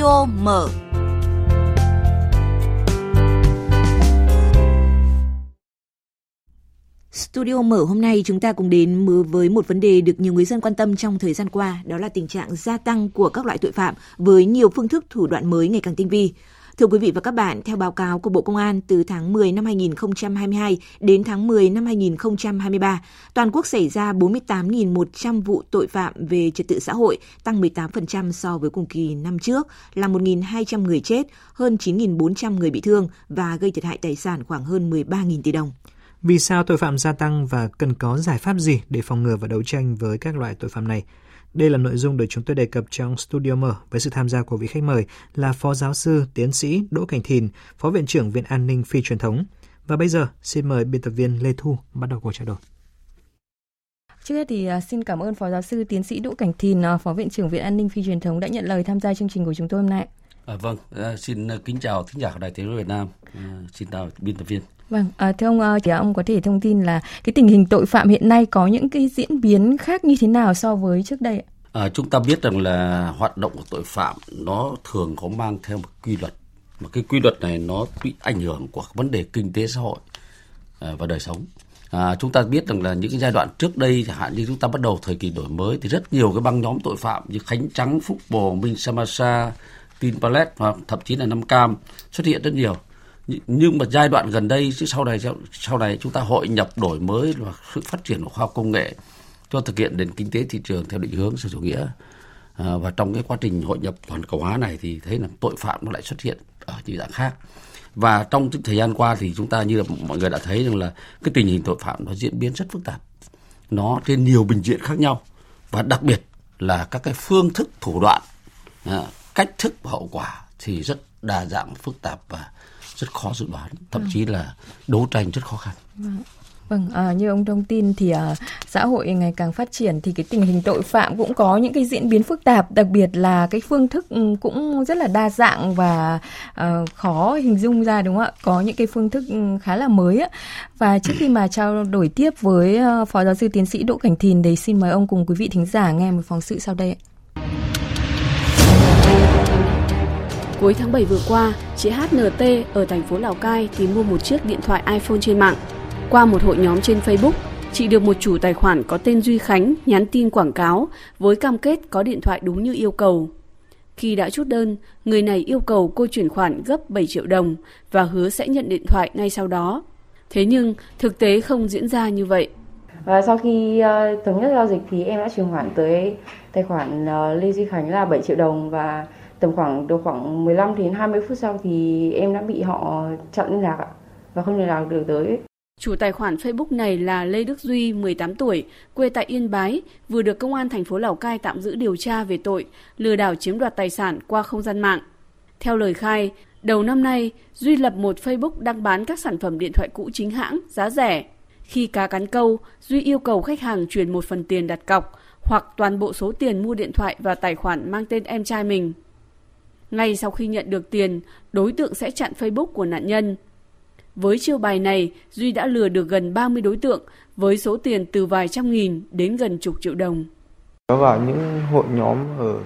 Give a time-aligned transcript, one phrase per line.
[0.00, 0.68] Studio mở.
[7.12, 10.44] Studio mở hôm nay chúng ta cùng đến với một vấn đề được nhiều người
[10.44, 13.46] dân quan tâm trong thời gian qua, đó là tình trạng gia tăng của các
[13.46, 16.32] loại tội phạm với nhiều phương thức thủ đoạn mới ngày càng tinh vi.
[16.80, 19.32] Thưa quý vị và các bạn, theo báo cáo của Bộ Công an từ tháng
[19.32, 23.02] 10 năm 2022 đến tháng 10 năm 2023,
[23.34, 28.32] toàn quốc xảy ra 48.100 vụ tội phạm về trật tự xã hội, tăng 18%
[28.32, 33.08] so với cùng kỳ năm trước, là 1.200 người chết, hơn 9.400 người bị thương
[33.28, 35.72] và gây thiệt hại tài sản khoảng hơn 13.000 tỷ đồng.
[36.22, 39.36] Vì sao tội phạm gia tăng và cần có giải pháp gì để phòng ngừa
[39.36, 41.04] và đấu tranh với các loại tội phạm này?
[41.54, 44.28] Đây là nội dung được chúng tôi đề cập trong Studio Mở với sự tham
[44.28, 45.04] gia của vị khách mời
[45.34, 48.84] là Phó Giáo sư, Tiến sĩ Đỗ Cảnh Thìn, Phó Viện trưởng Viện An ninh
[48.84, 49.44] Phi truyền thống.
[49.86, 52.56] Và bây giờ, xin mời biên tập viên Lê Thu bắt đầu cuộc trao đổi.
[54.24, 56.82] Trước hết thì à, xin cảm ơn Phó Giáo sư Tiến sĩ Đỗ Cảnh Thìn,
[56.82, 59.14] à, Phó Viện trưởng Viện An ninh Phi truyền thống đã nhận lời tham gia
[59.14, 60.08] chương trình của chúng tôi hôm nay.
[60.46, 63.08] À, vâng, à, xin kính chào thính giả của Đài Tiếng nói Việt Nam.
[63.34, 64.60] À, xin chào biên tập viên.
[64.90, 67.86] Vâng, à, thưa ông, thì ông có thể thông tin là cái tình hình tội
[67.86, 71.20] phạm hiện nay có những cái diễn biến khác như thế nào so với trước
[71.20, 71.46] đây ạ?
[71.72, 75.58] À, chúng ta biết rằng là hoạt động của tội phạm nó thường có mang
[75.62, 76.34] theo một quy luật
[76.80, 79.80] mà cái quy luật này nó bị ảnh hưởng của vấn đề kinh tế xã
[79.80, 79.98] hội
[80.78, 81.44] à, và đời sống.
[81.90, 84.44] À, chúng ta biết rằng là những cái giai đoạn trước đây chẳng hạn như
[84.46, 86.96] chúng ta bắt đầu thời kỳ đổi mới thì rất nhiều cái băng nhóm tội
[86.96, 89.52] phạm như Khánh Trắng, Phúc Bồ, Minh Samasa,
[90.00, 91.76] Tin pallet và thậm chí là Nam Cam
[92.12, 92.76] xuất hiện rất nhiều.
[93.46, 95.18] Nhưng mà giai đoạn gần đây chứ sau này
[95.52, 98.52] sau này chúng ta hội nhập đổi mới và sự phát triển của khoa học
[98.54, 98.94] công nghệ
[99.50, 101.86] cho thực hiện nền kinh tế thị trường theo định hướng xã chủ nghĩa.
[102.56, 105.28] À, và trong cái quá trình hội nhập toàn cầu hóa này thì thấy là
[105.40, 107.34] tội phạm nó lại xuất hiện ở những dạng khác.
[107.94, 110.76] Và trong thời gian qua thì chúng ta như là mọi người đã thấy rằng
[110.76, 110.92] là
[111.22, 113.00] cái tình hình tội phạm nó diễn biến rất phức tạp.
[113.70, 115.22] Nó trên nhiều bình diện khác nhau.
[115.70, 116.22] Và đặc biệt
[116.58, 118.22] là các cái phương thức thủ đoạn
[118.84, 119.02] à,
[119.40, 122.50] cách thức và hậu quả thì rất đa dạng phức tạp và
[122.96, 124.54] rất khó dự đoán thậm chí là
[124.88, 126.22] đấu tranh rất khó khăn vâng.
[126.68, 128.34] Vâng, à, như ông thông tin thì à,
[128.66, 131.72] xã hội ngày càng phát triển thì cái tình hình tội phạm cũng có những
[131.72, 135.06] cái diễn biến phức tạp, đặc biệt là cái phương thức ừ, cũng rất là
[135.06, 136.18] đa dạng và
[136.54, 138.32] à, khó hình dung ra đúng không ạ?
[138.42, 140.28] Có những cái phương thức ừ, khá là mới á.
[140.78, 143.98] Và trước khi mà trao đổi tiếp với ờ, Phó Giáo sư Tiến sĩ Đỗ
[143.98, 146.58] Cảnh Thìn, thì xin mời ông cùng quý vị thính giả nghe một phóng sự
[146.58, 146.96] sau đây.
[150.60, 152.44] Cuối tháng 7 vừa qua, chị HNT
[152.74, 155.54] ở thành phố Lào Cai tìm mua một chiếc điện thoại iPhone trên mạng
[156.10, 157.32] qua một hội nhóm trên Facebook,
[157.72, 160.88] chị được một chủ tài khoản có tên Duy Khánh nhắn tin quảng cáo
[161.18, 163.28] với cam kết có điện thoại đúng như yêu cầu.
[163.96, 167.56] Khi đã chốt đơn, người này yêu cầu cô chuyển khoản gấp 7 triệu đồng
[167.90, 169.82] và hứa sẽ nhận điện thoại ngay sau đó.
[170.30, 172.48] Thế nhưng, thực tế không diễn ra như vậy.
[173.04, 176.16] Và sau khi uh, thống nhất giao dịch thì em đã chuyển khoản tới
[176.52, 179.06] tài khoản uh, Lê Duy Khánh là 7 triệu đồng và
[179.40, 183.50] tầm khoảng được khoảng 15 đến 20 phút sau thì em đã bị họ chặn
[183.50, 183.86] liên lạc ạ
[184.34, 185.38] và không liên lạc được tới.
[185.80, 189.82] Chủ tài khoản Facebook này là Lê Đức Duy, 18 tuổi, quê tại Yên Bái,
[190.08, 192.66] vừa được công an thành phố Lào Cai tạm giữ điều tra về tội
[192.98, 195.00] lừa đảo chiếm đoạt tài sản qua không gian mạng.
[195.60, 199.58] Theo lời khai, đầu năm nay, Duy lập một Facebook đăng bán các sản phẩm
[199.58, 201.24] điện thoại cũ chính hãng, giá rẻ.
[201.62, 205.12] Khi cá cắn câu, Duy yêu cầu khách hàng chuyển một phần tiền đặt cọc
[205.42, 208.64] hoặc toàn bộ số tiền mua điện thoại vào tài khoản mang tên em trai
[208.64, 208.92] mình.
[209.90, 211.20] Ngay sau khi nhận được tiền,
[211.52, 213.36] đối tượng sẽ chặn Facebook của nạn nhân–
[214.16, 217.02] với chiêu bài này, Duy đã lừa được gần 30 đối tượng
[217.36, 220.24] với số tiền từ vài trăm nghìn đến gần chục triệu đồng.
[220.88, 222.58] Có vào những hội nhóm ở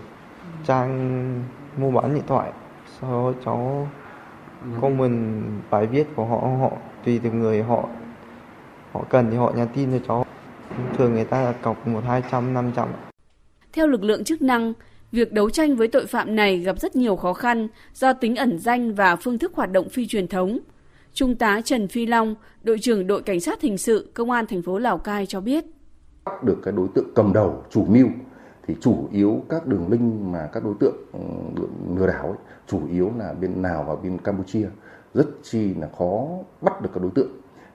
[0.66, 1.42] trang
[1.76, 2.52] mua bán điện thoại,
[3.00, 3.88] sau đó cháu
[4.80, 6.70] comment bài viết của họ, họ
[7.04, 7.88] tùy từng người họ
[8.92, 10.26] họ cần thì họ nhắn tin cho cháu.
[10.98, 12.88] Thường người ta là cọc một hai trăm năm trăm.
[13.72, 14.72] Theo lực lượng chức năng,
[15.14, 18.58] việc đấu tranh với tội phạm này gặp rất nhiều khó khăn do tính ẩn
[18.58, 20.58] danh và phương thức hoạt động phi truyền thống–
[21.14, 24.62] Trung tá Trần Phi Long, đội trưởng đội cảnh sát hình sự công an thành
[24.62, 25.64] phố Lào Cai cho biết.
[26.24, 28.08] Bắt được cái đối tượng cầm đầu, chủ mưu
[28.66, 31.18] thì chủ yếu các đường link mà các đối tượng ừ,
[31.97, 32.36] lừa đảo ấy,
[32.66, 34.68] chủ yếu là bên nào và bên Campuchia
[35.15, 36.27] rất chi là khó
[36.60, 37.30] bắt được các đối tượng.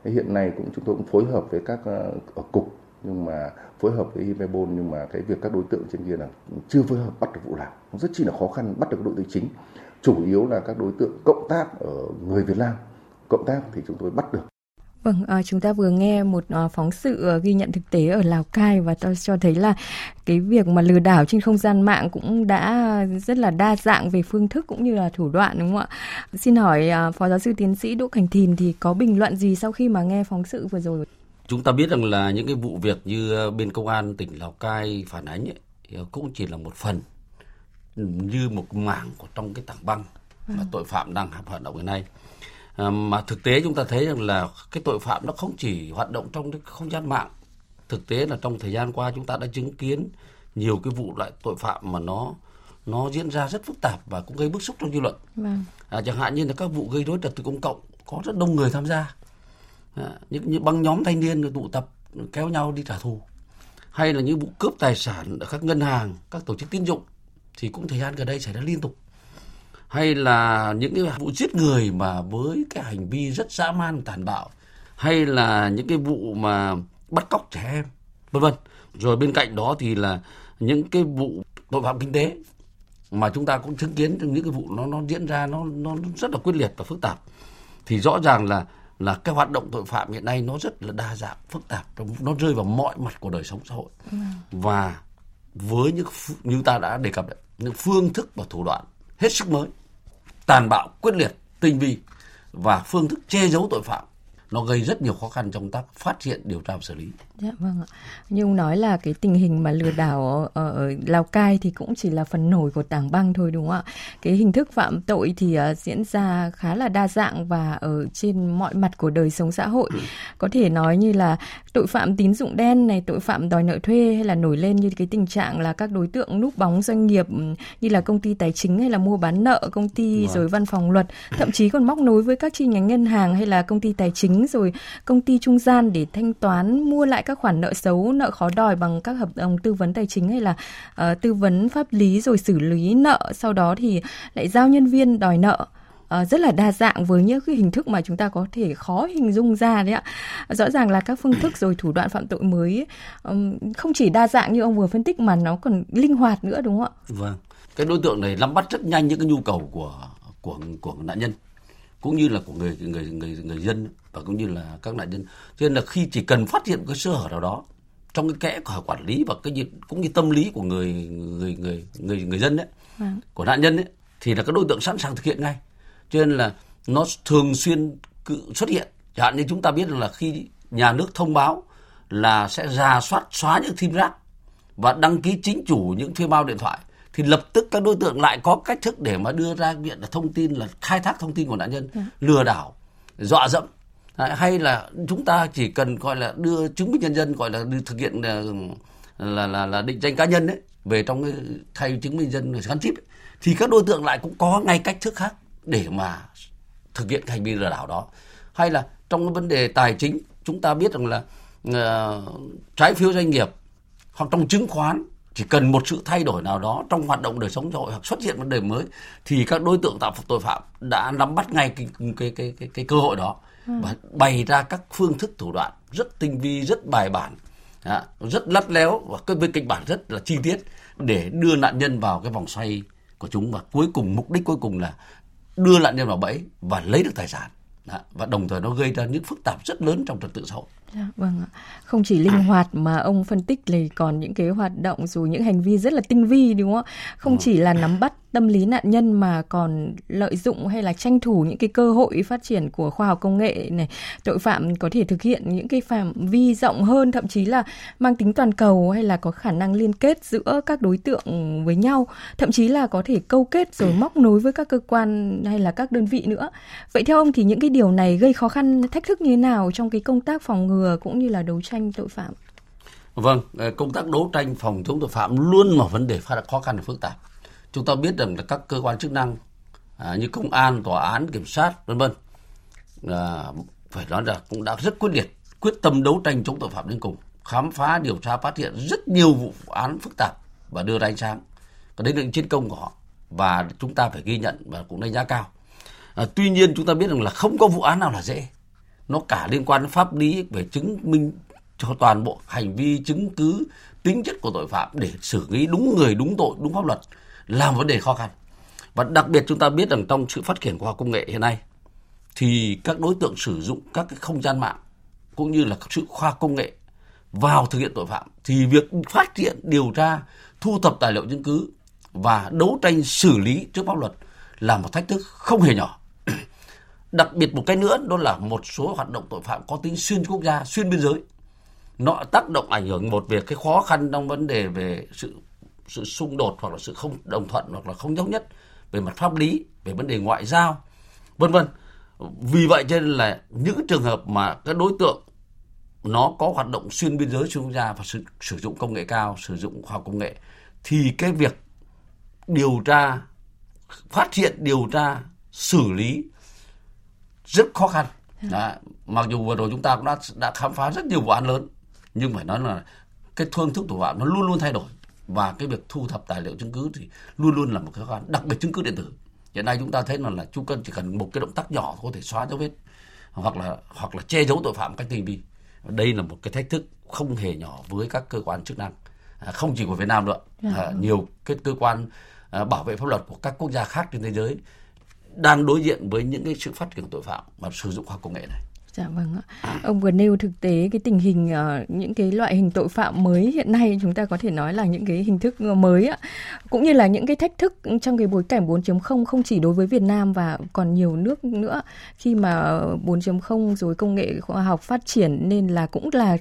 [0.05, 3.49] Hiện nay cũng chúng tôi cũng phối hợp với các ờ, ở cục nhưng mà
[3.79, 6.27] phối hợp với Imebol nhưng mà cái việc các đối tượng trên kia là
[6.69, 9.13] chưa phối hợp bắt được vụ làm rất chi là khó khăn bắt được đối
[9.15, 9.47] tượng chính
[10.01, 11.93] chủ yếu là các đối tượng cộng tác ở
[12.27, 12.73] người Việt Nam
[13.27, 14.41] cộng tác thì chúng tôi bắt được.
[15.03, 18.07] Vâng, à, chúng ta vừa nghe một à, phóng sự à, ghi nhận thực tế
[18.07, 19.73] ở Lào Cai và tôi cho thấy là
[20.25, 24.09] cái việc mà lừa đảo trên không gian mạng cũng đã rất là đa dạng
[24.09, 25.87] về phương thức cũng như là thủ đoạn đúng không ạ?
[26.33, 29.35] Xin hỏi à, Phó Giáo sư Tiến sĩ Đỗ Cảnh Thìn thì có bình luận
[29.35, 31.05] gì sau khi mà nghe phóng sự vừa rồi?
[31.49, 34.51] Chúng ta biết rằng là những cái vụ việc như bên công an tỉnh Lào
[34.51, 37.01] Cai phản ánh ấy, cũng chỉ là một phần
[37.95, 40.03] như một mảng của trong cái tảng băng
[40.47, 42.05] mà tội phạm đang hoạt động hiện nay.
[42.75, 45.91] À, mà thực tế chúng ta thấy rằng là cái tội phạm nó không chỉ
[45.91, 47.29] hoạt động trong cái không gian mạng
[47.89, 50.09] thực tế là trong thời gian qua chúng ta đã chứng kiến
[50.55, 52.33] nhiều cái vụ loại tội phạm mà nó
[52.85, 55.15] nó diễn ra rất phức tạp và cũng gây bức xúc trong dư luận.
[55.35, 55.63] Vâng.
[55.89, 58.37] à, chẳng hạn như là các vụ gây rối trật tự công cộng có rất
[58.37, 59.15] đông người tham gia
[59.99, 61.89] À, những, những băng nhóm thanh niên tụ tập
[62.33, 63.21] kéo nhau đi trả thù.
[63.91, 66.83] Hay là những vụ cướp tài sản ở các ngân hàng các tổ chức tín
[66.83, 67.01] dụng
[67.57, 68.95] thì cũng thời gian gần đây xảy ra liên tục.
[69.87, 74.01] Hay là những cái vụ giết người mà với cái hành vi rất dã man
[74.01, 74.49] tàn bạo.
[74.95, 76.75] Hay là những cái vụ mà
[77.09, 77.85] bắt cóc trẻ em
[78.31, 78.53] vân vân.
[78.93, 80.19] Rồi bên cạnh đó thì là
[80.59, 82.37] những cái vụ tội phạm kinh tế
[83.11, 85.95] mà chúng ta cũng chứng kiến những cái vụ nó nó diễn ra nó nó
[86.17, 87.19] rất là quyết liệt và phức tạp.
[87.85, 88.65] Thì rõ ràng là
[88.99, 91.85] là cái hoạt động tội phạm hiện nay nó rất là đa dạng phức tạp
[92.19, 94.17] nó rơi vào mọi mặt của đời sống xã hội ừ.
[94.51, 95.01] và
[95.55, 96.07] với những
[96.43, 98.85] như ta đã đề cập đấy những phương thức và thủ đoạn
[99.17, 99.67] hết sức mới
[100.45, 101.97] tàn bạo quyết liệt tinh vi
[102.51, 104.05] và phương thức che giấu tội phạm
[104.51, 107.07] nó gây rất nhiều khó khăn trong tác phát hiện điều tra và xử lý.
[107.41, 107.87] Dạ vâng ạ.
[108.29, 111.71] Như ông nói là cái tình hình mà lừa đảo ở, ở Lào Cai thì
[111.71, 113.83] cũng chỉ là phần nổi của tảng băng thôi đúng không ạ?
[114.21, 118.05] Cái hình thức phạm tội thì uh, diễn ra khá là đa dạng và ở
[118.13, 119.89] trên mọi mặt của đời sống xã hội.
[120.37, 121.37] Có thể nói như là
[121.73, 124.75] tội phạm tín dụng đen này, tội phạm đòi nợ thuê hay là nổi lên
[124.75, 127.27] như cái tình trạng là các đối tượng núp bóng doanh nghiệp
[127.81, 130.35] như là công ty tài chính hay là mua bán nợ, công ty vâng.
[130.35, 131.07] rồi văn phòng luật,
[131.37, 133.93] thậm chí còn móc nối với các chi nhánh ngân hàng hay là công ty
[133.93, 134.73] tài chính chính rồi
[135.05, 138.49] công ty trung gian để thanh toán mua lại các khoản nợ xấu, nợ khó
[138.55, 140.55] đòi bằng các hợp đồng tư vấn tài chính hay là
[141.01, 144.01] uh, tư vấn pháp lý rồi xử lý nợ, sau đó thì
[144.33, 145.65] lại giao nhân viên đòi nợ.
[146.09, 148.73] À, rất là đa dạng với những cái hình thức mà chúng ta có thể
[148.73, 150.03] khó hình dung ra đấy ạ.
[150.49, 152.85] Rõ ràng là các phương thức rồi thủ đoạn phạm tội mới
[153.23, 156.43] um, không chỉ đa dạng như ông vừa phân tích mà nó còn linh hoạt
[156.43, 157.05] nữa đúng không ạ?
[157.07, 157.35] Vâng.
[157.75, 159.93] Cái đối tượng này nắm bắt rất nhanh những cái nhu cầu của
[160.41, 161.33] của của nạn nhân
[162.01, 165.09] cũng như là của người người người người dân và cũng như là các nạn
[165.09, 165.25] nhân
[165.57, 167.63] cho nên là khi chỉ cần phát hiện cái sơ hở nào đó
[168.13, 171.55] trong cái kẽ của quản lý và cái cũng như tâm lý của người người
[171.55, 172.67] người người người dân đấy
[172.97, 173.15] à.
[173.33, 173.85] của nạn nhân đấy
[174.21, 175.55] thì là các đối tượng sẵn sàng thực hiện ngay
[176.09, 176.53] cho nên là
[176.87, 177.95] nó thường xuyên
[178.25, 181.63] cứ xuất hiện chẳng hạn như chúng ta biết là khi nhà nước thông báo
[182.09, 184.13] là sẽ ra soát xóa những sim rác
[184.77, 186.79] và đăng ký chính chủ những thuê bao điện thoại
[187.13, 189.99] thì lập tức các đối tượng lại có cách thức để mà đưa ra viện
[189.99, 192.01] là thông tin là khai thác thông tin của nạn nhân, ừ.
[192.19, 192.75] lừa đảo,
[193.17, 193.63] dọa dẫm
[194.19, 197.49] À, hay là chúng ta chỉ cần gọi là đưa chứng minh nhân dân gọi
[197.49, 198.43] là thực hiện là
[199.17, 201.33] là là, là định danh cá nhân đấy về trong cái
[201.73, 203.03] thay chứng minh dân gắn chip ấy,
[203.41, 205.33] thì các đối tượng lại cũng có ngay cách thức khác
[205.63, 206.21] để mà
[206.93, 208.07] thực hiện hành vi lừa đảo đó
[208.53, 211.23] hay là trong cái vấn đề tài chính chúng ta biết rằng là
[211.69, 212.23] uh,
[212.75, 213.49] trái phiếu doanh nghiệp
[214.11, 217.39] hoặc trong chứng khoán chỉ cần một sự thay đổi nào đó trong hoạt động
[217.39, 218.83] đời sống xã hội hoặc xuất hiện vấn đề mới
[219.25, 221.87] thì các đối tượng tạo tội phạm đã nắm bắt ngay cái
[222.17, 223.35] cái cái cái, cái cơ hội đó
[223.81, 227.35] và bày ra các phương thức thủ đoạn rất tinh vi rất bài bản
[228.19, 230.57] rất lắt léo và cái kịch bản rất là chi tiết
[230.97, 232.81] để đưa nạn nhân vào cái vòng xoay
[233.17, 233.51] của chúng.
[233.51, 234.93] Và cuối cùng mục đích cuối cùng là
[235.57, 237.49] đưa nạn nhân vào bẫy và lấy được tài sản.
[238.13, 240.55] Và đồng thời nó gây ra những phức tạp rất lớn trong trật tự xã
[240.55, 240.65] hội.
[240.93, 241.49] Dạ, vâng ạ.
[241.83, 245.29] Không chỉ linh hoạt mà ông phân tích là còn những cái hoạt động rồi
[245.29, 246.91] những hành vi rất là tinh vi đúng không ạ?
[247.17, 250.93] Không chỉ là nắm bắt tâm lý nạn nhân mà còn lợi dụng hay là
[250.93, 253.89] tranh thủ những cái cơ hội phát triển của khoa học công nghệ này.
[254.23, 257.63] Tội phạm có thể thực hiện những cái phạm vi rộng hơn thậm chí là
[257.99, 261.65] mang tính toàn cầu hay là có khả năng liên kết giữa các đối tượng
[261.65, 262.07] với nhau,
[262.37, 265.59] thậm chí là có thể câu kết rồi móc nối với các cơ quan hay
[265.59, 266.49] là các đơn vị nữa.
[266.93, 269.37] Vậy theo ông thì những cái điều này gây khó khăn thách thức như thế
[269.37, 272.33] nào trong cái công tác phòng ngừa cũng như là đấu tranh tội phạm.
[273.15, 276.43] Vâng, ờ, công tác đấu tranh phòng chống tội phạm luôn là vấn đề phát
[276.47, 277.13] khó khăn và phức tạp.
[277.71, 279.37] Chúng ta biết rằng là các cơ quan chức năng
[279.97, 282.11] à, như công an, tòa án, kiểm sát, vân vân
[283.07, 283.43] à,
[283.91, 286.89] phải nói là cũng đã rất quyết liệt, quyết tâm đấu tranh chống tội phạm
[286.89, 290.37] đến cùng, khám phá, điều tra, phát hiện rất nhiều vụ án phức tạp
[290.69, 291.41] và đưa ra ánh sáng.
[291.97, 292.91] Cái đấy là chiến công của họ
[293.29, 295.47] và chúng ta phải ghi nhận và cũng đánh giá cao.
[296.15, 298.47] À, tuy nhiên chúng ta biết rằng là không có vụ án nào là dễ
[299.09, 301.31] nó cả liên quan đến pháp lý về chứng minh
[301.77, 303.63] cho toàn bộ hành vi chứng cứ
[304.03, 306.99] tính chất của tội phạm để xử lý đúng người đúng tội đúng pháp luật
[307.49, 308.29] là một vấn đề khó khăn.
[308.95, 311.25] Và đặc biệt chúng ta biết rằng trong sự phát triển của khoa công nghệ
[311.27, 311.59] hiện nay,
[312.35, 314.77] thì các đối tượng sử dụng các cái không gian mạng
[315.35, 316.71] cũng như là sự khoa công nghệ
[317.31, 318.27] vào thực hiện tội phạm.
[318.43, 320.21] Thì việc phát hiện, điều tra,
[320.61, 321.69] thu thập tài liệu chứng cứ
[322.13, 324.11] và đấu tranh xử lý trước pháp luật
[324.59, 325.99] là một thách thức không hề nhỏ.
[327.11, 329.95] Đặc biệt một cái nữa, đó là một số hoạt động tội phạm có tính
[329.97, 331.13] xuyên quốc gia, xuyên biên giới.
[331.97, 335.35] Nó tác động ảnh hưởng một việc cái khó khăn trong vấn đề về sự
[335.89, 338.47] sự xung đột hoặc là sự không đồng thuận hoặc là không thống nhất
[338.91, 340.83] về mặt pháp lý về vấn đề ngoại giao
[341.37, 341.67] vân vân.
[342.41, 345.23] Vì vậy cho nên là những trường hợp mà các đối tượng
[346.03, 348.93] nó có hoạt động xuyên biên giới xuyên quốc gia và sử, sử dụng công
[348.93, 350.35] nghệ cao sử dụng khoa học công nghệ
[350.83, 351.59] thì cái việc
[352.47, 353.21] điều tra
[354.09, 356.23] phát hiện điều tra xử lý
[357.45, 358.05] rất khó khăn.
[358.51, 358.71] Đó.
[359.05, 361.47] mặc dù vừa rồi chúng ta cũng đã đã khám phá rất nhiều vụ án
[361.47, 361.67] lớn
[362.13, 362.83] nhưng phải nói là
[363.35, 364.83] cái phương thức thủ phạm nó luôn luôn thay đổi
[365.29, 368.05] và cái việc thu thập tài liệu chứng cứ thì luôn luôn là một cái
[368.05, 369.13] khó khăn đặc biệt chứng cứ điện tử.
[369.53, 371.71] Hiện nay chúng ta thấy là là chúng cần chỉ cần một cái động tác
[371.71, 372.69] nhỏ có thể xóa dấu vết
[373.31, 375.39] hoặc là hoặc là che giấu tội phạm cách tinh vi.
[375.87, 378.93] Đây là một cái thách thức không hề nhỏ với các cơ quan chức năng.
[379.39, 380.71] À, không chỉ của Việt Nam nữa dạ.
[380.75, 382.09] à, nhiều cái cơ quan
[382.49, 384.57] à, bảo vệ pháp luật của các quốc gia khác trên thế giới
[385.35, 388.05] đang đối diện với những cái sự phát triển của tội phạm mà sử dụng
[388.05, 388.61] khoa công nghệ này
[388.93, 389.79] Dạ vâng ạ.
[389.83, 393.23] Ông vừa nêu thực tế cái tình hình uh, những cái loại hình tội phạm
[393.23, 396.07] mới hiện nay chúng ta có thể nói là những cái hình thức ờ, mới
[396.07, 396.17] ạ.
[396.69, 399.73] Cũng như là những cái thách thức trong cái bối cảnh 4.0 không chỉ đối
[399.73, 401.81] với Việt Nam và còn nhiều nước nữa
[402.17, 406.37] khi mà 4.0 rồi công nghệ khoa học phát triển nên là cũng là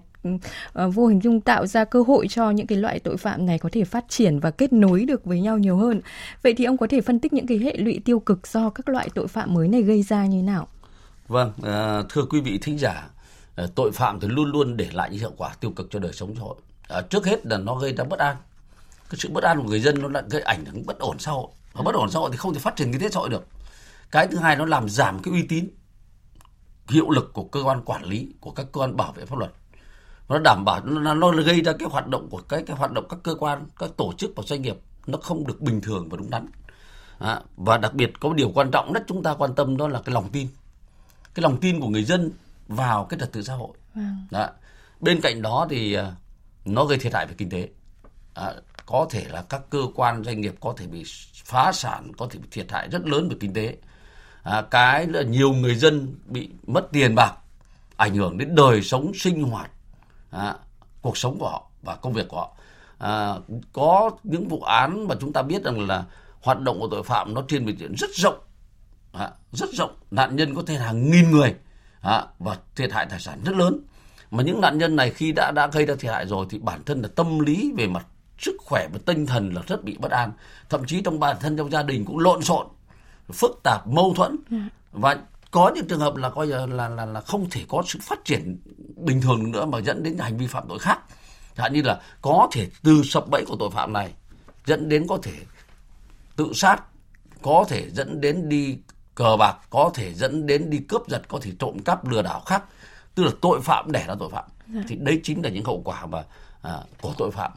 [0.72, 3.58] ờ, vô hình dung tạo ra cơ hội cho những cái loại tội phạm này
[3.58, 6.00] có thể phát triển và kết nối được với nhau nhiều hơn.
[6.42, 8.88] Vậy thì ông có thể phân tích những cái hệ lụy tiêu cực do các
[8.88, 10.68] loại tội phạm mới này gây ra như nào?
[11.28, 13.08] Vâng, à, thưa quý vị thính giả,
[13.56, 16.12] à, tội phạm thì luôn luôn để lại những hậu quả tiêu cực cho đời
[16.12, 16.56] sống xã hội.
[16.88, 18.36] À, trước hết là nó gây ra bất an.
[19.10, 21.30] Cái sự bất an của người dân nó lại gây ảnh hưởng bất ổn xã
[21.30, 21.48] hội.
[21.72, 23.46] Và bất ổn xã hội thì không thể phát triển kinh tế xã hội được.
[24.10, 25.68] Cái thứ hai nó làm giảm cái uy tín
[26.88, 29.52] hiệu lực của cơ quan quản lý của các cơ quan bảo vệ pháp luật
[30.28, 33.06] nó đảm bảo nó, nó gây ra cái hoạt động của cái cái hoạt động
[33.08, 36.16] các cơ quan các tổ chức và doanh nghiệp nó không được bình thường và
[36.16, 36.46] đúng đắn
[37.18, 39.88] à, và đặc biệt có một điều quan trọng nhất chúng ta quan tâm đó
[39.88, 40.48] là cái lòng tin
[41.38, 42.30] cái lòng tin của người dân
[42.68, 43.76] vào cái trật tự xã hội.
[43.94, 44.26] Vâng.
[44.30, 44.48] Đó.
[45.00, 46.12] Bên cạnh đó thì à,
[46.64, 47.68] nó gây thiệt hại về kinh tế.
[48.34, 48.52] À,
[48.86, 51.04] có thể là các cơ quan doanh nghiệp có thể bị
[51.44, 53.76] phá sản, có thể bị thiệt hại rất lớn về kinh tế.
[54.42, 57.32] À, cái là nhiều người dân bị mất tiền bạc,
[57.96, 59.70] ảnh hưởng đến đời sống sinh hoạt,
[60.30, 60.54] à,
[61.02, 62.56] cuộc sống của họ và công việc của họ.
[62.98, 63.34] À,
[63.72, 66.04] có những vụ án mà chúng ta biết rằng là
[66.40, 68.38] hoạt động của tội phạm nó trên diện rất rộng
[69.12, 69.96] à, rất rộng.
[70.10, 71.54] Nạn nhân có thể hàng nghìn người.
[72.00, 73.80] À, và thiệt hại tài sản rất lớn.
[74.30, 76.84] Mà những nạn nhân này khi đã đã gây ra thiệt hại rồi thì bản
[76.84, 78.06] thân là tâm lý về mặt
[78.38, 80.32] sức khỏe và tinh thần là rất bị bất an.
[80.68, 82.66] Thậm chí trong bản thân trong gia đình cũng lộn xộn
[83.32, 84.36] phức tạp mâu thuẫn.
[84.50, 84.58] Dạ.
[84.92, 85.16] và
[85.50, 88.24] có những trường hợp là coi là là là, là không thể có sự phát
[88.24, 88.60] triển
[88.96, 90.98] bình thường nữa mà dẫn đến hành vi phạm tội khác.
[91.56, 94.12] Chẳng như là có thể từ sập bẫy của tội phạm này
[94.66, 95.32] dẫn đến có thể
[96.36, 96.82] tự sát
[97.42, 98.78] có thể dẫn đến đi
[99.18, 102.42] cờ bạc có thể dẫn đến đi cướp giật có thể trộm cắp lừa đảo
[102.46, 102.64] khác.
[103.14, 104.44] Tức là tội phạm đẻ ra tội phạm.
[104.74, 104.80] Dạ.
[104.88, 106.24] thì đấy chính là những hậu quả mà
[106.62, 107.52] à, của tội phạm.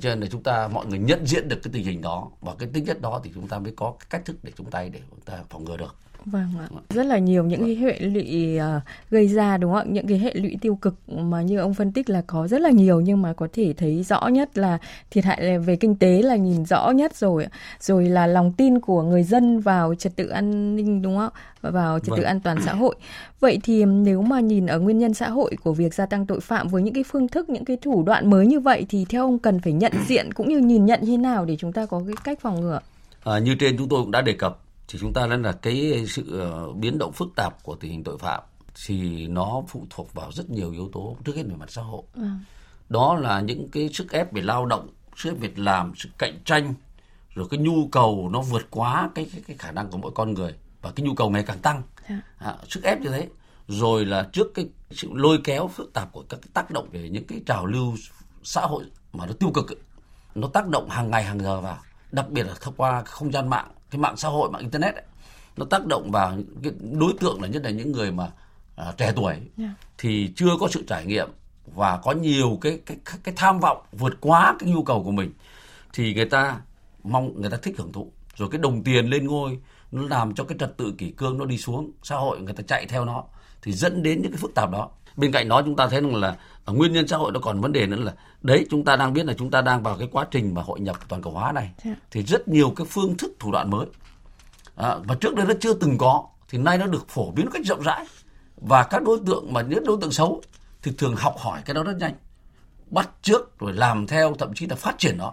[0.00, 2.30] Cho nên là chúng ta mọi người nhận diện được cái tình hình đó.
[2.40, 4.70] Và cái tính chất đó thì chúng ta mới có cái cách thức để chúng
[4.70, 6.66] ta để chúng ta phòng ngừa được Vâng ạ.
[6.88, 9.90] Rất là nhiều những cái hệ lụy uh, gây ra đúng không ạ?
[9.92, 12.70] Những cái hệ lụy tiêu cực mà như ông phân tích là có rất là
[12.70, 14.78] nhiều nhưng mà có thể thấy rõ nhất là
[15.10, 17.46] thiệt hại về kinh tế là nhìn rõ nhất rồi.
[17.80, 21.30] Rồi là lòng tin của người dân vào trật tự an ninh đúng không
[21.62, 21.70] ạ?
[21.70, 22.18] Vào trật vâng.
[22.18, 22.94] tự an toàn xã hội.
[23.40, 26.40] Vậy thì nếu mà nhìn ở nguyên nhân xã hội của việc gia tăng tội
[26.40, 29.22] phạm với những cái phương thức, những cái thủ đoạn mới như vậy thì theo
[29.22, 32.02] ông cần phải nhận diện cũng như nhìn nhận như nào để chúng ta có
[32.06, 32.80] cái cách phòng ngừa?
[33.24, 34.61] À, như trên chúng tôi cũng đã đề cập
[34.92, 38.04] thì chúng ta nói là cái sự ờ, biến động phức tạp của tình hình
[38.04, 38.42] tội phạm
[38.86, 42.02] thì nó phụ thuộc vào rất nhiều yếu tố trước hết về mặt xã hội
[42.14, 42.22] ừ.
[42.88, 46.38] đó là những cái sức ép về lao động sức ép việc làm sự cạnh
[46.44, 46.74] tranh
[47.34, 50.34] rồi cái nhu cầu nó vượt quá cái cái, cái khả năng của mỗi con
[50.34, 51.82] người và cái nhu cầu ngày càng tăng.
[52.08, 52.20] Dạ.
[52.38, 53.28] à, sức ép như thế
[53.68, 57.08] rồi là trước cái sự lôi kéo phức tạp của các cái tác động về
[57.08, 57.94] những cái trào lưu
[58.44, 59.78] xã hội mà nó tiêu cực ấy,
[60.34, 61.78] nó tác động hàng ngày hàng giờ vào
[62.12, 65.04] đặc biệt là thông qua không gian mạng cái mạng xã hội mạng internet ấy,
[65.56, 68.30] nó tác động vào cái đối tượng là nhất là những người mà
[68.76, 69.42] à, trẻ tuổi yeah.
[69.56, 69.74] Dạ.
[69.98, 71.28] thì chưa có sự trải nghiệm
[71.74, 75.32] và có nhiều cái cái cái tham vọng vượt quá cái nhu cầu của mình
[75.92, 76.60] thì người ta
[77.04, 79.58] mong người ta thích hưởng thụ rồi cái đồng tiền lên ngôi
[79.92, 82.62] nó làm cho cái trật tự kỷ cương nó đi xuống xã hội người ta
[82.66, 83.24] chạy theo nó
[83.62, 86.16] thì dẫn đến những cái phức tạp đó bên cạnh đó chúng ta thấy rằng
[86.16, 88.96] là ở nguyên nhân xã hội nó còn vấn đề nữa là đấy chúng ta
[88.96, 91.32] đang biết là chúng ta đang vào cái quá trình mà hội nhập toàn cầu
[91.32, 91.76] hóa này yeah.
[91.84, 92.06] Dạ.
[92.10, 93.86] thì rất nhiều cái phương thức thủ đoạn mới
[94.76, 97.62] à, và trước đây nó chưa từng có thì nay nó được phổ biến cách
[97.64, 98.06] rộng rãi
[98.56, 100.42] và các đối tượng mà những đối tượng xấu
[100.82, 102.14] thì thường học hỏi cái đó rất nhanh
[102.90, 105.32] bắt trước rồi làm theo thậm chí là phát triển nó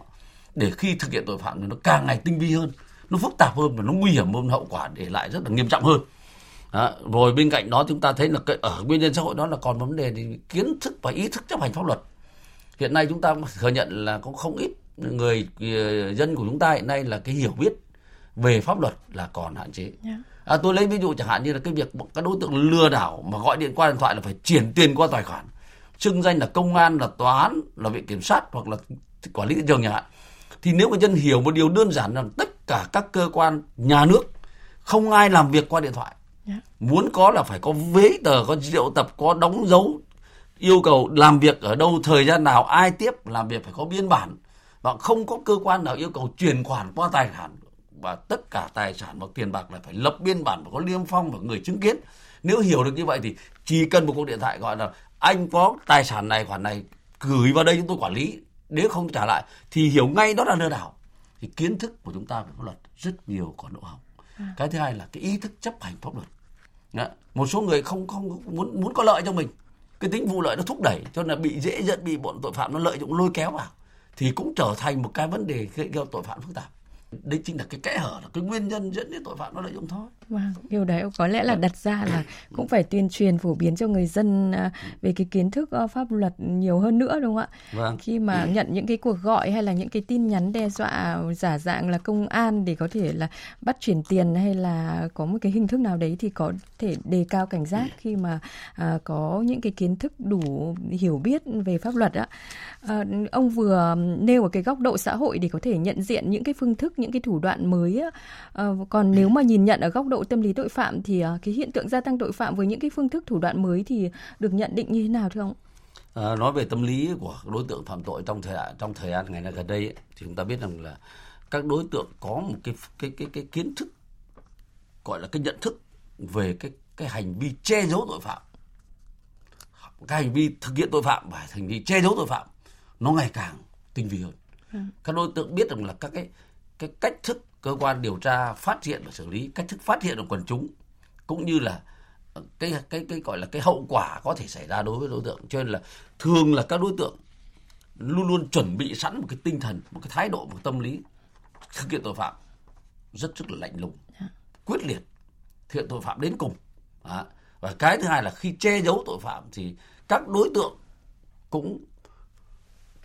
[0.55, 2.71] để khi thực hiện tội phạm thì nó càng ngày tinh vi hơn
[3.09, 5.49] nó phức tạp hơn và nó nguy hiểm hơn hậu quả để lại rất là
[5.49, 6.01] nghiêm trọng hơn
[6.73, 6.91] đó.
[7.13, 9.47] rồi bên cạnh đó chúng ta thấy là cái, ở nguyên nhân xã hội đó
[9.47, 11.99] là còn vấn đề thì kiến thức và ý thức chấp hành pháp luật
[12.79, 16.59] hiện nay chúng ta thừa nhận là có không ít người ờ, dân của chúng
[16.59, 17.73] ta hiện nay là cái hiểu biết
[18.35, 19.91] về pháp luật là còn hạn chế.
[20.03, 20.19] Yeah.
[20.45, 22.89] À, tôi lấy ví dụ chẳng hạn như là cái việc các đối tượng lừa
[22.89, 25.45] đảo mà gọi điện qua điện thoại là phải chuyển tiền qua tài khoản,
[25.99, 28.77] xưng danh là công an, là tòa án, là viện kiểm sát hoặc là
[29.33, 30.03] quản lý thị trường hạn.
[30.61, 33.61] Thì nếu người dân hiểu một điều đơn giản là tất cả các cơ quan
[33.77, 34.31] nhà nước
[34.79, 36.15] không ai làm việc qua điện thoại.
[36.49, 36.63] Yeah.
[36.79, 40.01] Muốn có là phải có giấy tờ, có triệu tập, có đóng dấu
[40.57, 43.85] yêu cầu làm việc ở đâu, thời gian nào, ai tiếp làm việc phải có
[43.85, 44.37] biên bản.
[44.81, 47.51] Và không có cơ quan nào yêu cầu chuyển khoản qua tài khoản
[48.01, 50.79] và tất cả tài sản và tiền bạc là phải lập biên bản và có
[50.79, 51.95] liêm phong và người chứng kiến.
[52.43, 55.49] Nếu hiểu được như vậy thì chỉ cần một cuộc điện thoại gọi là anh
[55.49, 56.83] có tài sản này khoản này
[57.19, 58.39] gửi vào đây chúng tôi quản lý.
[58.69, 60.93] Nếu không trả lại thì hiểu ngay đó là lừa đảo
[61.41, 63.99] thì kiến thức của chúng ta về pháp luật rất nhiều còn lỗ hổng
[64.35, 64.53] à.
[64.57, 66.27] cái thứ hai là cái ý thức chấp hành pháp luật
[66.93, 67.07] đó.
[67.33, 69.47] một số người không không muốn muốn có lợi cho mình
[69.99, 72.39] cái tính vụ lợi nó thúc đẩy, cho nên là bị dễ dẫn bị bọn
[72.41, 73.67] tội phạm nó lợi dụng lôi kéo vào,
[74.17, 76.69] thì cũng trở thành một cái vấn đề gây ra tội phạm phức tạp
[77.11, 79.61] đấy chính là cái kẽ hở, là cái nguyên nhân dẫn đến tội phạm nó
[79.61, 80.07] lợi dụng thôi.
[80.29, 82.23] Vâng, điều đấy có lẽ là đặt ra là
[82.55, 84.71] cũng phải tuyên truyền phổ biến cho người dân à,
[85.01, 87.49] về cái kiến thức ờ, pháp luật nhiều hơn nữa đúng không ạ?
[87.71, 87.97] Vâng.
[87.97, 91.17] Khi mà nhận những cái cuộc gọi hay là những cái tin nhắn đe dọa
[91.37, 93.27] giả dạng là công an để có thể là
[93.61, 96.95] bắt chuyển tiền hay là có một cái hình thức nào đấy thì có thể
[97.03, 98.39] đề cao cảnh giác khi mà
[98.73, 102.27] à, có những cái kiến thức đủ hiểu biết về pháp luật ạ.
[102.81, 106.29] À, ông vừa nêu ở cái góc độ xã hội để có thể nhận diện
[106.29, 108.03] những cái phương thức những cái thủ đoạn mới
[108.53, 111.37] à, còn nếu mà nhìn nhận ở góc độ tâm lý tội phạm thì à,
[111.41, 113.83] cái hiện tượng gia tăng tội phạm với những cái phương thức thủ đoạn mới
[113.83, 114.09] thì
[114.39, 115.53] được nhận định như thế nào thưa ông?
[116.13, 119.25] À, nói về tâm lý của đối tượng phạm tội trong thời trong thời gian
[119.29, 120.97] ngày nay gần đây ấy, thì chúng ta biết rằng là
[121.51, 123.87] các đối tượng có một cái cái cái cái kiến thức
[125.05, 125.81] gọi là cái nhận thức
[126.17, 128.41] về cái cái hành vi che giấu tội phạm
[130.07, 132.47] cái hành vi thực hiện tội phạm và hành vi che giấu tội phạm
[132.99, 133.55] nó ngày càng
[133.93, 134.33] tinh vi hơn
[134.73, 134.79] ừ.
[135.03, 136.29] các đối tượng biết rằng là các cái
[136.79, 140.03] cái cách thức cơ quan điều tra phát hiện và xử lý cách thức phát
[140.03, 140.67] hiện của quần chúng
[141.27, 141.81] cũng như là
[142.59, 145.21] cái cái cái gọi là cái hậu quả có thể xảy ra đối với đối
[145.21, 145.81] tượng cho nên là
[146.19, 147.17] thường là các đối tượng
[147.97, 150.61] luôn luôn chuẩn bị sẵn một cái tinh thần một cái thái độ một cái
[150.63, 150.99] tâm lý
[151.75, 152.33] thực hiện tội phạm
[153.13, 154.27] rất rất là lạnh lùng dạ.
[154.65, 155.01] quyết liệt
[155.69, 156.55] thực hiện tội phạm đến cùng
[157.03, 157.25] Đó.
[157.59, 159.75] và cái thứ hai là khi che giấu tội phạm thì
[160.07, 160.77] các đối tượng
[161.49, 161.79] cũng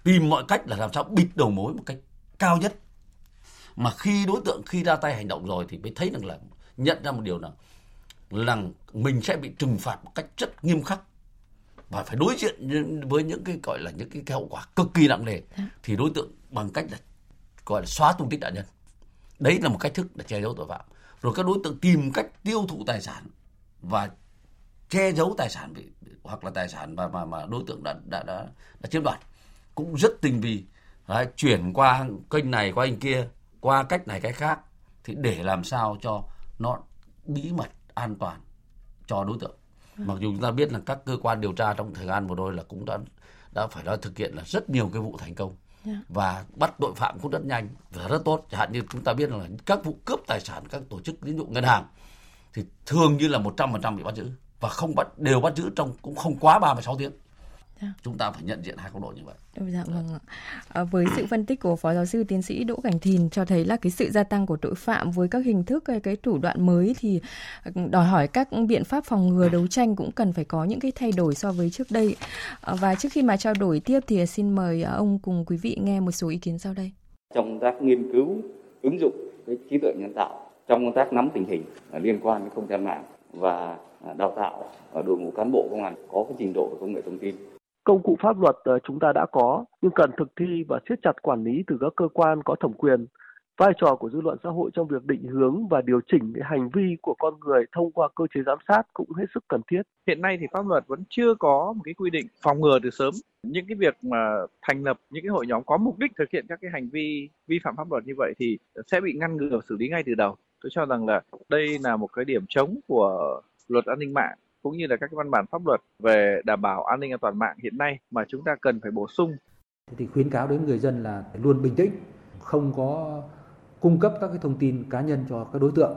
[0.04, 1.98] tìm mọi cách là làm sao bịt đầu mối một cách
[2.38, 2.74] cao nhất
[3.76, 6.38] mà khi đối tượng khi ra tay hành động rồi thì mới thấy rằng là
[6.76, 7.50] nhận ra một điều là
[8.30, 11.00] rằng mình sẽ bị trừng phạt một cách rất nghiêm khắc
[11.94, 12.54] và phải đối diện
[13.08, 15.40] với những cái gọi là những cái, cái hậu quả cực kỳ nặng nề.
[15.58, 15.64] Dạ.
[15.82, 16.98] thì đối tượng bằng cách là
[17.66, 18.64] gọi là xóa tung tích nạn nhân.
[19.38, 20.84] Đấy là một cách thức để che giấu tội phạm.
[21.22, 23.26] Rồi các đối tượng tìm cách tiêu thụ tài sản
[23.82, 24.10] và
[24.90, 25.84] che giấu tài sản bị
[26.22, 28.46] hoặc là tài sản mà mà mà đối tượng đã đã đã,
[28.80, 29.20] đã chiếm đoạt.
[29.74, 30.64] Cũng rất tinh vi.
[31.08, 33.28] Đấy, chuyển qua kênh này qua kênh kia
[33.64, 34.60] qua cách này cách khác
[35.04, 36.22] thì để làm sao cho
[36.58, 36.78] nó
[37.24, 38.40] bí mật an toàn
[39.06, 39.56] cho đối tượng
[39.96, 40.06] vâng.
[40.06, 42.34] mặc dù chúng ta biết là các cơ quan điều tra trong thời gian vừa
[42.34, 42.98] rồi là cũng đã
[43.52, 45.50] đã phải nói thực hiện là rất nhiều cái vụ thành công
[45.84, 45.96] yeah.
[45.98, 46.04] Dạ.
[46.08, 49.12] và bắt tội phạm cũng rất nhanh và rất tốt chẳng hạn như chúng ta
[49.12, 51.86] biết là các vụ cướp tài sản các tổ chức tín dụng ngân hàng
[52.54, 55.40] thì thường như là một trăm phần trăm bị bắt giữ và không bắt đều
[55.40, 57.12] bắt giữ trong cũng không quá 36 tiếng
[57.84, 57.94] Dạ.
[58.02, 59.34] chúng ta phải nhận diện hai góc độ như vậy.
[59.72, 60.20] Dạ vâng ạ.
[60.68, 63.44] À, với sự phân tích của phó giáo sư tiến sĩ Đỗ Cảnh Thìn cho
[63.44, 66.16] thấy là cái sự gia tăng của tội phạm với các hình thức cái, cái
[66.16, 67.20] thủ đoạn mới thì
[67.90, 70.92] đòi hỏi các biện pháp phòng ngừa đấu tranh cũng cần phải có những cái
[70.94, 72.16] thay đổi so với trước đây.
[72.60, 75.76] À, và trước khi mà trao đổi tiếp thì xin mời ông cùng quý vị
[75.80, 76.92] nghe một số ý kiến sau đây.
[77.34, 78.36] Trong công tác nghiên cứu
[78.82, 79.14] ứng dụng
[79.46, 81.62] cái trí tuệ nhân tạo trong công tác nắm tình hình
[82.02, 83.76] liên quan đến không gian mạng và
[84.16, 84.64] đào tạo
[85.06, 87.34] đội ngũ cán bộ công an có cái trình độ về công nghệ thông tin
[87.84, 90.98] công cụ pháp luật ờ, chúng ta đã có, nhưng cần thực thi và siết
[91.02, 93.06] chặt quản lý từ các cơ quan có thẩm quyền
[93.56, 96.42] vai trò của dư luận xã hội trong việc định hướng và điều chỉnh cái
[96.50, 99.60] hành vi của con người thông qua cơ chế giám sát cũng hết sức cần
[99.70, 99.82] thiết.
[100.06, 102.90] Hiện nay thì pháp luật vẫn chưa có một cái quy định phòng ngừa từ
[102.90, 104.18] sớm những cái việc mà
[104.62, 107.28] thành lập những cái hội nhóm có mục đích thực hiện các cái hành vi
[107.46, 110.14] vi phạm pháp luật như vậy thì sẽ bị ngăn ngừa xử lý ngay từ
[110.14, 110.36] đầu.
[110.62, 114.38] Tôi cho rằng là đây là một cái điểm chống của luật an ninh mạng
[114.64, 117.38] cũng như là các văn bản pháp luật về đảm bảo an ninh an toàn
[117.38, 119.36] mạng hiện nay mà chúng ta cần phải bổ sung.
[119.96, 121.90] Thì khuyến cáo đến người dân là luôn bình tĩnh,
[122.40, 123.22] không có
[123.80, 125.96] cung cấp các cái thông tin cá nhân cho các đối tượng.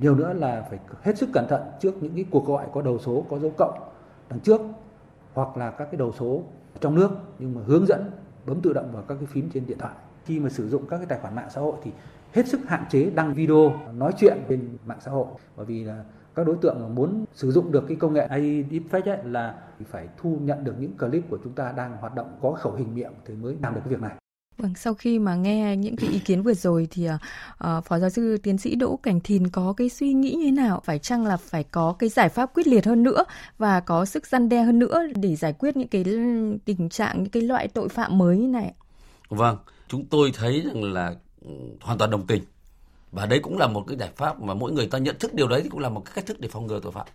[0.00, 2.98] Nhiều nữa là phải hết sức cẩn thận trước những cái cuộc gọi có đầu
[2.98, 3.78] số có dấu cộng
[4.30, 4.60] đằng trước
[5.32, 6.42] hoặc là các cái đầu số
[6.80, 8.10] trong nước nhưng mà hướng dẫn
[8.46, 9.94] bấm tự động vào các cái phím trên điện thoại.
[10.24, 11.92] Khi mà sử dụng các cái tài khoản mạng xã hội thì
[12.32, 16.04] hết sức hạn chế đăng video nói chuyện trên mạng xã hội bởi vì là
[16.34, 19.54] các đối tượng muốn sử dụng được cái công nghệ AI deepfake ấy là
[19.90, 22.94] phải thu nhận được những clip của chúng ta đang hoạt động có khẩu hình
[22.94, 24.16] miệng thì mới làm được cái việc này.
[24.58, 28.10] Vâng, sau khi mà nghe những cái ý kiến vừa rồi thì uh, Phó giáo
[28.10, 30.80] sư tiến sĩ Đỗ Cảnh Thìn có cái suy nghĩ như thế nào?
[30.84, 33.24] Phải chăng là phải có cái giải pháp quyết liệt hơn nữa
[33.58, 36.04] và có sức răn đe hơn nữa để giải quyết những cái
[36.64, 38.74] tình trạng, những cái loại tội phạm mới như này?
[39.28, 39.56] Vâng,
[39.88, 42.42] chúng tôi thấy rằng là ừ, hoàn toàn đồng tình.
[43.12, 45.48] Và đấy cũng là một cái giải pháp mà mỗi người ta nhận thức điều
[45.48, 47.06] đấy thì cũng là một cái cách thức để phòng ngừa tội phạm.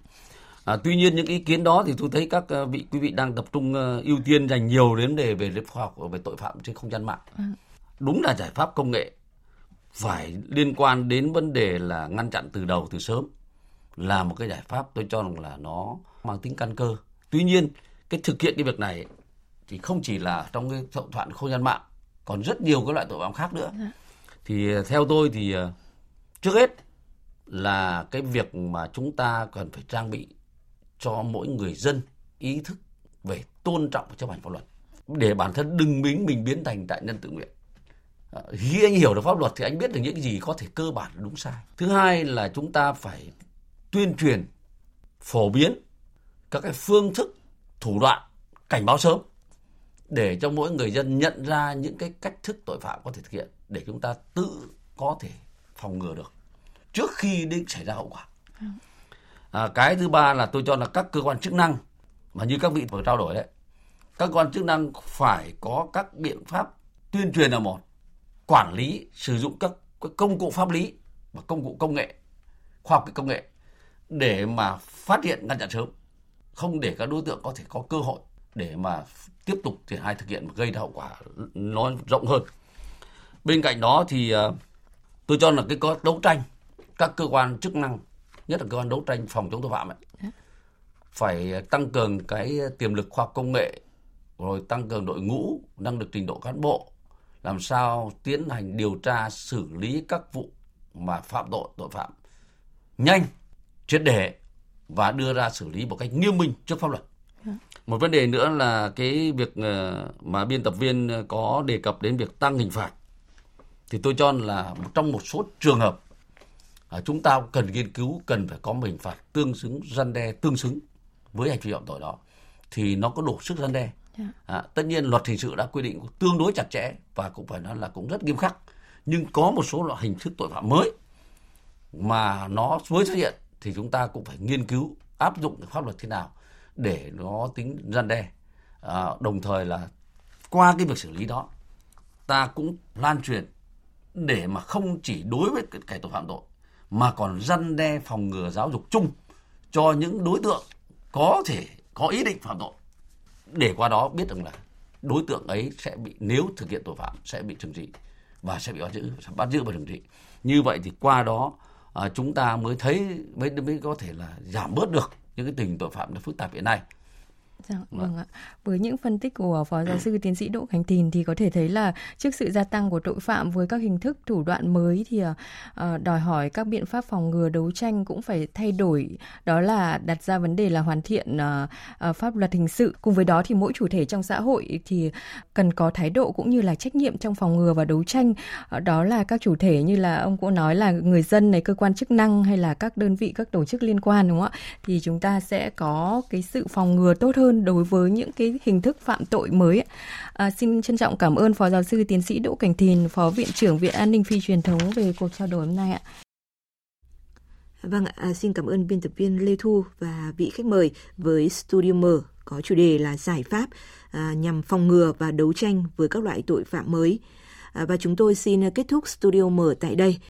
[0.66, 3.12] À, tuy nhiên những ý kiến đó thì tôi thấy các uh, vị quý vị
[3.12, 6.38] đang tập trung uh, ưu tiên dành nhiều đến đề về khoa học về tội
[6.38, 7.20] phạm trên không gian mạng.
[7.38, 7.46] À.
[8.00, 9.12] Đúng là giải pháp công nghệ
[9.94, 13.28] phải liên quan đến vấn đề là ngăn chặn từ đầu từ sớm
[13.98, 16.96] là một cái giải pháp tôi cho rằng là nó mang tính căn cơ.
[17.30, 17.70] Tuy nhiên
[18.10, 19.06] cái thực hiện cái việc này
[19.68, 21.82] thì không chỉ là trong cái tội phạm không gian mạng
[22.26, 23.72] còn rất nhiều các loại tội phạm khác nữa.
[23.80, 23.92] À.
[24.46, 25.56] Thì theo tôi thì
[26.46, 26.72] trước hết
[27.46, 30.28] là cái việc mà chúng ta cần phải trang bị
[31.00, 32.02] cho mỗi người dân
[32.40, 32.78] ý thức
[33.24, 34.66] về tôn trọng và chấp hành pháp luật.
[35.08, 37.48] Để bản thân đừng biến mình biến thành tại nhân tự nguyện.
[38.32, 40.68] Ờ, khi anh hiểu được pháp luật thì anh biết được những gì có thể
[40.76, 41.54] cơ bản đúng sai.
[41.78, 43.32] Thứ hai là chúng ta phải
[43.92, 44.46] tuyên truyền,
[45.20, 45.80] phổ biến
[46.52, 47.36] các cái phương thức,
[47.80, 48.22] thủ đoạn,
[48.70, 49.20] cảnh báo sớm
[50.10, 53.22] để cho mỗi người dân nhận ra những cái cách thức tội phạm có thể
[53.22, 55.30] thực hiện để chúng ta tự có thể
[55.76, 56.35] phòng ngừa được
[56.96, 58.28] trước khi đến xảy ra hậu quả.
[59.52, 61.78] À, cái thứ ba là tôi cho là các cơ quan chức năng
[62.34, 63.46] mà như các vị vừa trao đổi đấy
[64.18, 66.68] các cơ quan chức năng phải có các biện pháp
[67.12, 67.80] tuyên truyền là một
[68.46, 69.72] quản lý sử dụng các
[70.18, 70.94] công cụ pháp lý
[71.34, 72.16] và công cụ công nghệ
[72.84, 73.44] khoa học công nghệ
[74.10, 75.90] để mà phát hiện ngăn chặn sớm.
[76.54, 78.20] Không để các đối tượng có thể có cơ hội
[78.56, 79.04] để mà
[79.46, 81.10] tiếp tục triển khai thực hiện gây ra hậu quả
[81.54, 82.44] nó rộng hơn.
[83.44, 84.44] Bên cạnh đó thì à,
[85.28, 86.42] tôi cho là cái có đấu tranh
[86.98, 88.00] các cơ quan chức năng
[88.48, 90.30] nhất là cơ quan đấu tranh phòng chống tội phạm ấy, dạ.
[91.12, 93.82] phải tăng cường cái tiềm lực khoa học công nghệ
[94.40, 96.92] rồi tăng cường đội ngũ năng lực trình độ cán bộ
[97.44, 100.50] làm sao tiến hành điều tra xử lý các vụ
[100.94, 102.12] mà phạm tội tội phạm
[102.98, 103.24] nhanh
[103.88, 104.36] triệt để
[104.90, 107.04] và đưa ra xử lý một cách nghiêm minh trước pháp luật
[107.46, 107.52] dạ.
[107.88, 112.02] một vấn đề nữa là cái việc ờ, mà biên tập viên có đề cập
[112.02, 112.92] đến việc tăng hình phạt
[113.90, 116.00] thì tôi cho là trong một số trường hợp
[117.02, 120.58] chúng ta cần nghiên cứu cần phải có hình phạt tương xứng răn đe tương
[120.58, 120.80] xứng
[121.34, 122.18] với hành vi phạm tội đó
[122.72, 124.26] thì nó có đủ sức răn đe dạ.
[124.46, 127.48] à, tất nhiên luật hình sự đã quy định tương đối chặt chẽ và cũng
[127.48, 128.58] phải nói là cũng rất nghiêm khắc
[129.06, 130.92] nhưng có một số loại hình thức tội phạm mới
[131.94, 135.84] mà nó mới xuất hiện thì chúng ta cũng phải nghiên cứu áp dụng pháp
[135.84, 136.32] luật thế nào
[136.76, 138.30] để nó tính răn đe
[138.82, 139.88] à, đồng thời là
[140.50, 141.50] qua cái việc xử lý đó
[142.28, 143.52] ta cũng lan truyền
[144.14, 146.42] để mà không chỉ đối với kẻ tội phạm tội
[146.90, 149.12] mà còn răn đe phòng ngừa giáo dục chung
[149.72, 150.64] cho những đối tượng
[151.12, 152.72] có thể có ý định phạm tội.
[153.52, 154.52] Để qua đó biết rằng là
[155.02, 157.90] đối tượng ấy sẽ bị nếu thực hiện tội phạm sẽ bị trừng trị
[158.42, 160.02] và sẽ bị bắt giữ bắt giữ và trừng trị.
[160.44, 161.54] Như vậy thì qua đó
[161.94, 165.54] à, chúng ta mới thấy mới mới có thể là giảm bớt được những cái
[165.58, 166.82] tình tội phạm nó phức tạp hiện nay.
[167.70, 168.02] Dạ, vâng.
[168.02, 168.26] vâng ạ.
[168.64, 171.36] Với những phân tích của Phó Giáo sư Tiến sĩ Đỗ Khánh Thìn thì có
[171.38, 174.44] thể thấy là trước sự gia tăng của tội phạm với các hình thức thủ
[174.44, 178.48] đoạn mới thì uh, đòi hỏi các biện pháp phòng ngừa đấu tranh cũng phải
[178.54, 179.18] thay đổi.
[179.46, 181.70] Đó là đặt ra vấn đề là hoàn thiện uh,
[182.10, 182.96] uh, pháp luật hình sự.
[183.02, 185.12] Cùng với đó thì mỗi chủ thể trong xã hội thì
[185.54, 188.32] cần có thái độ cũng như là trách nhiệm trong phòng ngừa và đấu tranh.
[188.32, 191.62] Uh, đó là các chủ thể như là ông cũng nói là người dân này,
[191.62, 194.40] cơ quan chức năng hay là các đơn vị, các tổ chức liên quan đúng
[194.40, 194.60] không ạ?
[194.84, 198.32] Thì chúng ta sẽ có cái sự phòng ngừa tốt hơn hơn đối với những
[198.32, 199.84] cái hình thức phạm tội mới.
[200.34, 203.30] À, xin trân trọng cảm ơn Phó Giáo sư Tiến sĩ Đỗ Cảnh Thìn, Phó
[203.30, 206.02] Viện trưởng Viện An ninh Phi truyền thống về cuộc trao đổi hôm nay ạ.
[207.84, 210.92] Vâng, ạ, à, xin cảm ơn biên tập viên Lê Thu và vị khách mời
[211.18, 212.06] với Studio M
[212.46, 213.70] có chủ đề là giải pháp
[214.12, 217.20] à, nhằm phòng ngừa và đấu tranh với các loại tội phạm mới.
[217.74, 220.18] À, và chúng tôi xin kết thúc Studio M tại đây.